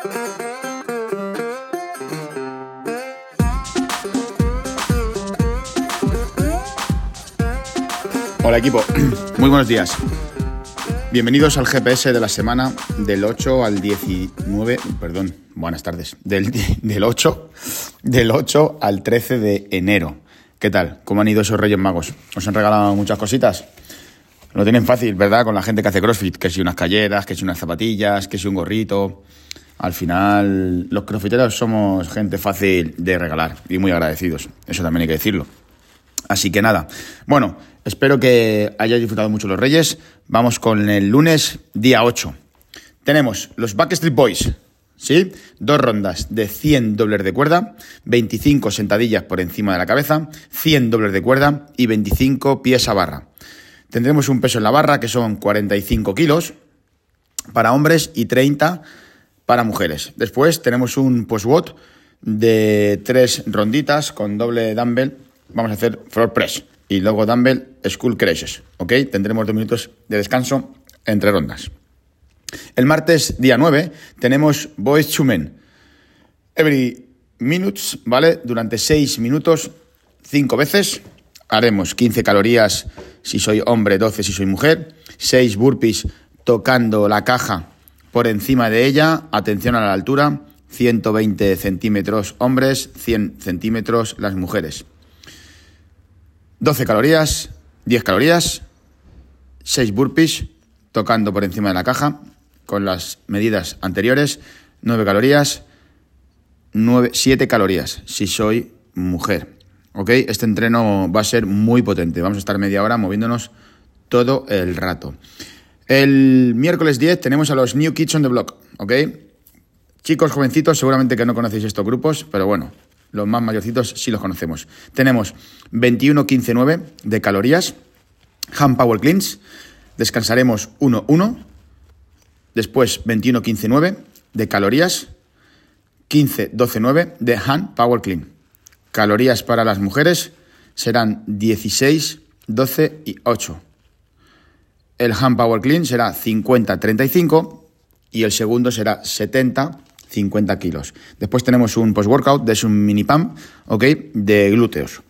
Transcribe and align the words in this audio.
Hola 0.00 0.12
equipo, 8.58 8.84
muy 9.38 9.48
buenos 9.48 9.66
días. 9.66 9.96
Bienvenidos 11.10 11.58
al 11.58 11.66
GPS 11.66 12.12
de 12.12 12.20
la 12.20 12.28
semana 12.28 12.72
del 12.98 13.24
8 13.24 13.64
al 13.64 13.80
19, 13.80 14.78
perdón, 15.00 15.34
buenas 15.56 15.82
tardes, 15.82 16.16
del, 16.22 16.52
del, 16.80 17.02
8, 17.02 17.50
del 18.04 18.30
8 18.30 18.78
al 18.80 19.02
13 19.02 19.40
de 19.40 19.66
enero. 19.72 20.18
¿Qué 20.60 20.70
tal? 20.70 21.00
¿Cómo 21.04 21.22
han 21.22 21.28
ido 21.28 21.40
esos 21.40 21.58
Reyes 21.58 21.78
Magos? 21.78 22.14
¿Os 22.36 22.46
han 22.46 22.54
regalado 22.54 22.94
muchas 22.94 23.18
cositas? 23.18 23.64
Lo 24.54 24.62
tienen 24.62 24.86
fácil, 24.86 25.16
¿verdad? 25.16 25.44
Con 25.44 25.56
la 25.56 25.62
gente 25.62 25.82
que 25.82 25.88
hace 25.88 26.00
CrossFit, 26.00 26.36
que 26.36 26.50
si 26.50 26.60
unas 26.60 26.76
calleras, 26.76 27.26
que 27.26 27.34
si 27.34 27.42
unas 27.42 27.58
zapatillas, 27.58 28.28
que 28.28 28.38
si 28.38 28.46
un 28.46 28.54
gorrito. 28.54 29.24
Al 29.78 29.92
final, 29.92 30.88
los 30.90 31.04
crossfiteros 31.04 31.56
somos 31.56 32.08
gente 32.08 32.36
fácil 32.36 32.94
de 32.98 33.18
regalar 33.18 33.56
y 33.68 33.78
muy 33.78 33.92
agradecidos. 33.92 34.48
Eso 34.66 34.82
también 34.82 35.02
hay 35.02 35.06
que 35.06 35.12
decirlo. 35.14 35.46
Así 36.28 36.50
que 36.50 36.60
nada, 36.60 36.88
bueno, 37.26 37.56
espero 37.84 38.20
que 38.20 38.74
hayáis 38.78 39.00
disfrutado 39.00 39.30
mucho 39.30 39.48
los 39.48 39.58
Reyes. 39.58 39.98
Vamos 40.26 40.58
con 40.58 40.90
el 40.90 41.08
lunes, 41.08 41.60
día 41.74 42.04
8. 42.04 42.34
Tenemos 43.04 43.50
los 43.56 43.76
Backstreet 43.76 44.14
Boys, 44.14 44.50
¿sí? 44.96 45.32
Dos 45.58 45.80
rondas 45.80 46.26
de 46.28 46.48
100 46.48 46.96
dobles 46.96 47.24
de 47.24 47.32
cuerda, 47.32 47.76
25 48.04 48.70
sentadillas 48.70 49.22
por 49.22 49.40
encima 49.40 49.72
de 49.72 49.78
la 49.78 49.86
cabeza, 49.86 50.28
100 50.50 50.90
dobles 50.90 51.12
de 51.12 51.22
cuerda 51.22 51.66
y 51.76 51.86
25 51.86 52.62
pies 52.62 52.88
a 52.88 52.94
barra. 52.94 53.28
Tendremos 53.88 54.28
un 54.28 54.42
peso 54.42 54.58
en 54.58 54.64
la 54.64 54.70
barra 54.70 55.00
que 55.00 55.08
son 55.08 55.36
45 55.36 56.14
kilos 56.14 56.52
para 57.54 57.72
hombres 57.72 58.10
y 58.14 58.26
30 58.26 58.82
para 59.48 59.64
mujeres. 59.64 60.12
Después 60.16 60.60
tenemos 60.60 60.98
un 60.98 61.24
post-WOT 61.24 61.74
de 62.20 63.00
tres 63.02 63.44
ronditas 63.46 64.12
con 64.12 64.36
doble 64.36 64.74
dumbbell 64.74 65.16
vamos 65.48 65.70
a 65.70 65.74
hacer 65.74 66.00
floor 66.10 66.34
press 66.34 66.64
y 66.86 67.00
luego 67.00 67.24
dumbbell 67.24 67.66
school 67.88 68.18
crashes, 68.18 68.62
¿ok? 68.76 68.92
Tendremos 69.10 69.46
dos 69.46 69.54
minutos 69.54 69.90
de 70.06 70.18
descanso 70.18 70.74
entre 71.06 71.30
rondas. 71.30 71.70
El 72.76 72.84
martes, 72.84 73.40
día 73.40 73.56
9, 73.56 73.90
tenemos 74.20 74.68
Boys 74.76 75.08
to 75.08 75.24
Men. 75.24 75.54
Every 76.54 77.06
minutes, 77.38 78.00
¿vale? 78.04 78.42
Durante 78.44 78.76
6 78.76 79.18
minutos, 79.18 79.70
5 80.24 80.56
veces. 80.58 81.00
Haremos 81.48 81.94
15 81.94 82.22
calorías 82.22 82.86
si 83.22 83.38
soy 83.38 83.62
hombre, 83.64 83.96
12 83.96 84.22
si 84.22 84.32
soy 84.34 84.44
mujer. 84.44 84.94
6 85.16 85.56
burpees 85.56 86.06
tocando 86.44 87.08
la 87.08 87.24
caja 87.24 87.70
por 88.12 88.26
encima 88.26 88.70
de 88.70 88.86
ella. 88.86 89.24
Atención 89.32 89.74
a 89.74 89.80
la 89.80 89.92
altura. 89.92 90.42
120 90.70 91.56
centímetros 91.56 92.34
hombres, 92.38 92.90
100 92.94 93.36
centímetros 93.40 94.16
las 94.18 94.34
mujeres. 94.34 94.84
12 96.60 96.84
calorías, 96.84 97.50
10 97.86 98.04
calorías, 98.04 98.62
6 99.62 99.92
burpees 99.92 100.46
tocando 100.92 101.32
por 101.32 101.44
encima 101.44 101.68
de 101.68 101.74
la 101.74 101.84
caja 101.84 102.20
con 102.66 102.84
las 102.84 103.18
medidas 103.28 103.78
anteriores, 103.80 104.40
9 104.82 105.04
calorías, 105.04 105.62
9, 106.72 107.10
7 107.14 107.48
calorías 107.48 108.02
si 108.04 108.26
soy 108.26 108.72
mujer. 108.94 109.56
¿Ok? 109.92 110.10
Este 110.10 110.44
entreno 110.44 111.10
va 111.10 111.22
a 111.22 111.24
ser 111.24 111.46
muy 111.46 111.82
potente. 111.82 112.20
Vamos 112.20 112.36
a 112.36 112.40
estar 112.40 112.58
media 112.58 112.82
hora 112.82 112.98
moviéndonos 112.98 113.50
todo 114.08 114.44
el 114.48 114.76
rato. 114.76 115.14
El 115.88 116.54
miércoles 116.54 116.98
10 116.98 117.20
tenemos 117.20 117.50
a 117.50 117.54
los 117.54 117.74
New 117.74 117.94
Kids 117.94 118.14
on 118.14 118.22
the 118.22 118.28
Block. 118.28 118.56
¿Ok? 118.76 118.92
Chicos 120.02 120.30
jovencitos, 120.30 120.78
seguramente 120.78 121.16
que 121.16 121.26
no 121.26 121.34
conocéis 121.34 121.64
estos 121.64 121.84
grupos, 121.84 122.26
pero 122.30 122.46
bueno, 122.46 122.70
los 123.10 123.26
más 123.26 123.42
mayorcitos 123.42 123.94
sí 123.96 124.10
los 124.10 124.20
conocemos. 124.20 124.68
Tenemos 124.92 125.34
21-15-9 125.72 126.82
de 127.04 127.20
calorías, 127.20 127.74
hand 128.56 128.76
power 128.76 129.00
cleans, 129.00 129.40
descansaremos 129.96 130.70
1-1, 130.78 131.44
después 132.54 133.04
21-15-9 133.04 133.96
de 134.34 134.48
calorías, 134.48 135.08
15-12-9 136.10 137.14
de 137.18 137.36
hand 137.36 137.74
power 137.74 138.00
clean. 138.00 138.28
Calorías 138.92 139.42
para 139.42 139.64
las 139.64 139.78
mujeres 139.78 140.32
serán 140.74 141.22
16, 141.26 142.20
12 142.46 143.02
y 143.04 143.16
8. 143.24 143.60
El 144.98 145.12
hand 145.12 145.36
power 145.36 145.60
clean 145.60 145.86
será 145.86 146.12
50-35 146.12 147.62
y 148.10 148.24
el 148.24 148.32
segundo 148.32 148.70
será 148.70 149.04
70 149.04 149.84
50 150.08 150.58
kilos. 150.58 150.94
Después 151.18 151.44
tenemos 151.44 151.76
un 151.76 151.94
post-workout, 151.94 152.44
de 152.44 152.58
un 152.66 152.84
mini 152.84 153.04
pump, 153.04 153.38
¿ok? 153.66 153.84
De 154.14 154.50
glúteos. 154.50 155.02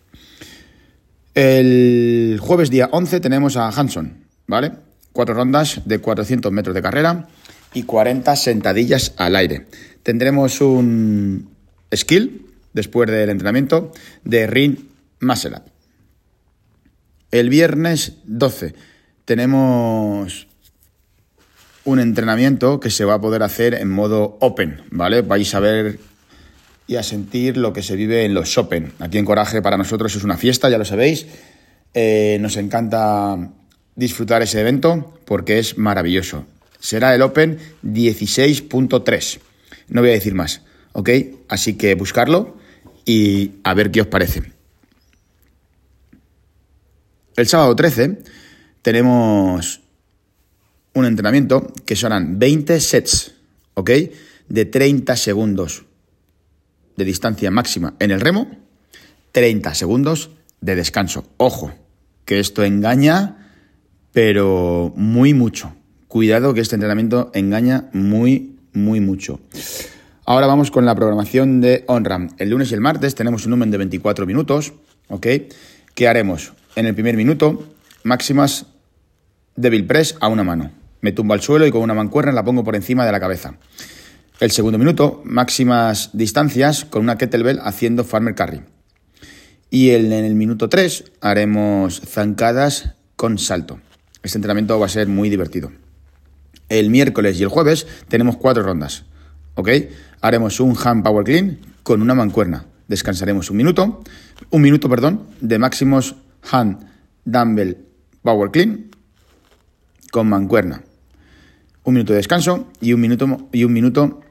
El 1.33 2.37
jueves 2.41 2.69
día 2.69 2.89
11 2.91 3.19
tenemos 3.19 3.55
a 3.55 3.69
Hanson, 3.69 4.25
¿vale? 4.47 4.73
Cuatro 5.13 5.35
rondas 5.35 5.81
de 5.85 5.99
400 5.99 6.51
metros 6.51 6.75
de 6.75 6.81
carrera 6.81 7.27
y 7.73 7.83
40 7.83 8.35
sentadillas 8.35 9.13
al 9.17 9.35
aire. 9.35 9.67
Tendremos 10.03 10.59
un 10.61 11.49
skill, 11.95 12.45
después 12.73 13.09
del 13.09 13.29
entrenamiento, 13.29 13.91
de 14.23 14.47
ring 14.47 14.77
muscle. 15.21 15.59
El 17.31 17.49
viernes 17.49 18.13
12 18.25 18.73
tenemos 19.29 20.47
un 21.83 21.99
entrenamiento 21.99 22.79
que 22.79 22.89
se 22.89 23.05
va 23.05 23.13
a 23.13 23.21
poder 23.21 23.43
hacer 23.43 23.75
en 23.75 23.87
modo 23.87 24.39
open, 24.41 24.81
¿vale? 24.89 25.21
Vais 25.21 25.53
a 25.53 25.59
ver 25.59 25.99
y 26.87 26.95
a 26.95 27.03
sentir 27.03 27.55
lo 27.55 27.71
que 27.71 27.83
se 27.83 27.95
vive 27.95 28.25
en 28.25 28.33
los 28.33 28.57
Open. 28.57 28.91
Aquí 28.97 29.19
en 29.19 29.25
Coraje 29.25 29.61
para 29.61 29.77
nosotros 29.77 30.15
es 30.15 30.23
una 30.23 30.35
fiesta, 30.35 30.67
ya 30.67 30.79
lo 30.79 30.83
sabéis. 30.83 31.27
Eh, 31.93 32.39
nos 32.41 32.57
encanta 32.57 33.51
disfrutar 33.95 34.41
ese 34.41 34.61
evento 34.61 35.13
porque 35.25 35.59
es 35.59 35.77
maravilloso. 35.77 36.47
Será 36.79 37.13
el 37.13 37.21
Open 37.21 37.59
16.3. 37.83 39.39
No 39.89 40.01
voy 40.01 40.09
a 40.09 40.13
decir 40.13 40.33
más, 40.33 40.63
¿ok? 40.93 41.11
Así 41.49 41.75
que 41.75 41.93
buscarlo 41.93 42.57
y 43.05 43.59
a 43.63 43.75
ver 43.75 43.91
qué 43.91 44.01
os 44.01 44.07
parece. 44.07 44.41
El 47.35 47.45
sábado 47.45 47.75
13 47.75 48.39
tenemos 48.81 49.81
un 50.93 51.05
entrenamiento 51.05 51.73
que 51.85 51.95
serán 51.95 52.39
20 52.39 52.79
sets, 52.79 53.35
¿ok? 53.73 53.91
De 54.47 54.65
30 54.65 55.15
segundos 55.15 55.85
de 56.95 57.05
distancia 57.05 57.51
máxima 57.51 57.95
en 57.99 58.11
el 58.11 58.21
remo, 58.21 58.47
30 59.31 59.73
segundos 59.75 60.31
de 60.61 60.75
descanso. 60.75 61.25
Ojo, 61.37 61.71
que 62.25 62.39
esto 62.39 62.63
engaña, 62.63 63.53
pero 64.11 64.93
muy 64.95 65.33
mucho. 65.33 65.73
Cuidado 66.07 66.53
que 66.53 66.61
este 66.61 66.75
entrenamiento 66.75 67.31
engaña 67.33 67.89
muy, 67.93 68.57
muy 68.73 68.99
mucho. 68.99 69.39
Ahora 70.25 70.47
vamos 70.47 70.71
con 70.71 70.85
la 70.85 70.95
programación 70.95 71.61
de 71.61 71.83
OnRAM. 71.87 72.29
El 72.37 72.49
lunes 72.49 72.71
y 72.71 72.73
el 72.73 72.81
martes 72.81 73.15
tenemos 73.15 73.45
un 73.45 73.51
número 73.51 73.71
de 73.71 73.77
24 73.77 74.25
minutos, 74.25 74.73
¿ok? 75.07 75.27
¿Qué 75.95 76.07
haremos? 76.07 76.53
En 76.75 76.85
el 76.85 76.93
primer 76.93 77.15
minuto, 77.15 77.63
máximas 78.03 78.65
de 79.55 79.83
press 79.83 80.15
a 80.19 80.27
una 80.27 80.43
mano. 80.43 80.71
Me 81.01 81.11
tumbo 81.11 81.33
al 81.33 81.41
suelo 81.41 81.65
y 81.65 81.71
con 81.71 81.81
una 81.81 81.93
mancuerna 81.93 82.31
la 82.31 82.43
pongo 82.43 82.63
por 82.63 82.75
encima 82.75 83.05
de 83.05 83.11
la 83.11 83.19
cabeza. 83.19 83.55
El 84.39 84.51
segundo 84.51 84.77
minuto, 84.77 85.21
máximas 85.25 86.11
distancias 86.13 86.85
con 86.85 87.01
una 87.01 87.17
kettlebell 87.17 87.59
haciendo 87.61 88.05
farmer 88.05 88.35
carry. 88.35 88.61
Y 89.69 89.91
en 89.91 90.11
el 90.11 90.35
minuto 90.35 90.69
3 90.69 91.11
haremos 91.21 92.01
zancadas 92.01 92.95
con 93.15 93.37
salto. 93.37 93.79
Este 94.23 94.37
entrenamiento 94.37 94.79
va 94.79 94.85
a 94.85 94.89
ser 94.89 95.07
muy 95.07 95.29
divertido. 95.29 95.71
El 96.69 96.89
miércoles 96.89 97.39
y 97.39 97.43
el 97.43 97.49
jueves 97.49 97.85
tenemos 98.07 98.37
cuatro 98.37 98.63
rondas. 98.63 99.03
¿Ok? 99.55 99.69
Haremos 100.21 100.59
un 100.59 100.77
hand 100.81 101.03
power 101.03 101.25
clean 101.25 101.59
con 101.83 102.01
una 102.01 102.15
mancuerna. 102.15 102.65
Descansaremos 102.87 103.49
un 103.49 103.57
minuto, 103.57 104.03
un 104.49 104.61
minuto, 104.61 104.89
perdón, 104.89 105.27
de 105.41 105.59
máximos 105.59 106.15
hand 106.49 106.87
dumbbell 107.25 107.88
power 108.23 108.51
clean 108.51 108.91
con 110.11 110.27
mancuerna 110.27 110.83
un 111.89 111.95
minuto 111.95 112.13
de 112.13 112.17
descanso 112.17 112.67
y 112.81 112.93
un 112.93 113.01
minuto, 113.01 113.49
y 113.51 113.63
un 113.63 113.73
minuto 113.73 114.21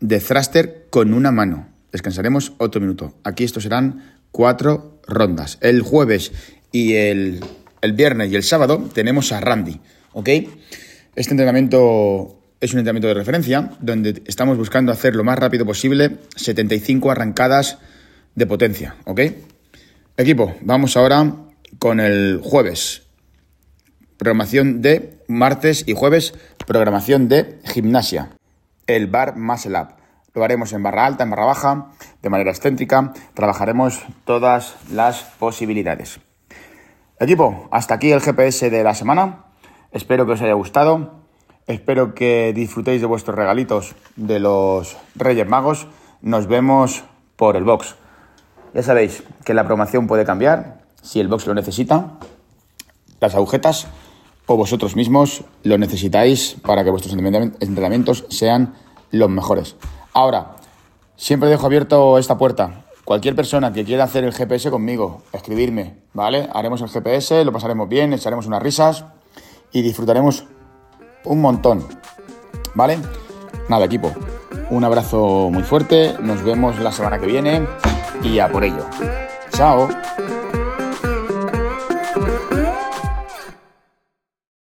de 0.00 0.18
thruster 0.18 0.86
con 0.90 1.12
una 1.14 1.30
mano. 1.30 1.68
Descansaremos 1.92 2.54
otro 2.58 2.80
minuto. 2.80 3.14
Aquí 3.22 3.44
estos 3.44 3.64
serán 3.64 4.16
cuatro 4.30 5.00
rondas. 5.06 5.58
El 5.60 5.82
jueves 5.82 6.32
y 6.72 6.94
el, 6.94 7.40
el 7.82 7.92
viernes 7.92 8.32
y 8.32 8.36
el 8.36 8.42
sábado 8.42 8.88
tenemos 8.94 9.30
a 9.32 9.40
Randy, 9.40 9.78
¿ok? 10.12 10.28
Este 11.14 11.32
entrenamiento 11.32 12.38
es 12.60 12.72
un 12.72 12.78
entrenamiento 12.78 13.08
de 13.08 13.14
referencia 13.14 13.72
donde 13.80 14.22
estamos 14.26 14.56
buscando 14.56 14.90
hacer 14.90 15.14
lo 15.14 15.24
más 15.24 15.38
rápido 15.38 15.66
posible 15.66 16.16
75 16.36 17.10
arrancadas 17.10 17.78
de 18.34 18.46
potencia, 18.46 18.96
¿ok? 19.04 19.20
Equipo, 20.16 20.56
vamos 20.62 20.96
ahora 20.96 21.34
con 21.78 22.00
el 22.00 22.40
jueves. 22.42 23.02
Programación 24.22 24.82
de 24.82 25.18
martes 25.26 25.82
y 25.84 25.94
jueves 25.94 26.32
programación 26.64 27.26
de 27.26 27.58
gimnasia. 27.64 28.30
El 28.86 29.08
Bar 29.08 29.36
Muscle 29.36 29.76
Up. 29.76 29.88
lo 30.32 30.44
haremos 30.44 30.72
en 30.72 30.84
barra 30.84 31.06
alta, 31.06 31.24
en 31.24 31.30
barra 31.30 31.46
baja, 31.46 31.88
de 32.22 32.30
manera 32.30 32.52
excéntrica. 32.52 33.14
Trabajaremos 33.34 34.00
todas 34.24 34.76
las 34.92 35.24
posibilidades. 35.40 36.20
Equipo, 37.18 37.68
hasta 37.72 37.94
aquí 37.94 38.12
el 38.12 38.20
GPS 38.20 38.70
de 38.70 38.84
la 38.84 38.94
semana. 38.94 39.46
Espero 39.90 40.24
que 40.24 40.34
os 40.34 40.40
haya 40.40 40.54
gustado. 40.54 41.24
Espero 41.66 42.14
que 42.14 42.52
disfrutéis 42.54 43.00
de 43.00 43.08
vuestros 43.08 43.36
regalitos 43.36 43.96
de 44.14 44.38
los 44.38 44.98
Reyes 45.16 45.48
Magos. 45.48 45.88
Nos 46.20 46.46
vemos 46.46 47.02
por 47.34 47.56
el 47.56 47.64
box. 47.64 47.96
Ya 48.72 48.84
sabéis 48.84 49.24
que 49.44 49.52
la 49.52 49.64
programación 49.64 50.06
puede 50.06 50.24
cambiar 50.24 50.82
si 51.02 51.18
el 51.18 51.26
box 51.26 51.48
lo 51.48 51.54
necesita. 51.54 52.18
Las 53.18 53.34
agujetas 53.34 53.88
o 54.46 54.56
vosotros 54.56 54.96
mismos 54.96 55.44
lo 55.62 55.78
necesitáis 55.78 56.56
para 56.62 56.84
que 56.84 56.90
vuestros 56.90 57.14
entrenamientos 57.14 58.24
sean 58.28 58.74
los 59.10 59.30
mejores. 59.30 59.76
Ahora, 60.12 60.56
siempre 61.16 61.48
dejo 61.48 61.66
abierto 61.66 62.18
esta 62.18 62.38
puerta. 62.38 62.84
Cualquier 63.04 63.34
persona 63.34 63.72
que 63.72 63.84
quiera 63.84 64.04
hacer 64.04 64.24
el 64.24 64.32
GPS 64.32 64.70
conmigo, 64.70 65.22
escribirme, 65.32 65.96
¿vale? 66.14 66.48
Haremos 66.52 66.80
el 66.82 66.88
GPS, 66.88 67.44
lo 67.44 67.52
pasaremos 67.52 67.88
bien, 67.88 68.12
echaremos 68.12 68.46
unas 68.46 68.62
risas 68.62 69.04
y 69.72 69.82
disfrutaremos 69.82 70.44
un 71.24 71.40
montón, 71.40 71.84
¿vale? 72.74 72.98
Nada, 73.68 73.84
equipo, 73.86 74.12
un 74.70 74.84
abrazo 74.84 75.50
muy 75.50 75.62
fuerte, 75.64 76.14
nos 76.20 76.42
vemos 76.42 76.78
la 76.78 76.92
semana 76.92 77.18
que 77.18 77.26
viene 77.26 77.66
y 78.22 78.38
a 78.38 78.48
por 78.48 78.64
ello. 78.64 78.86
Chao. 79.50 79.88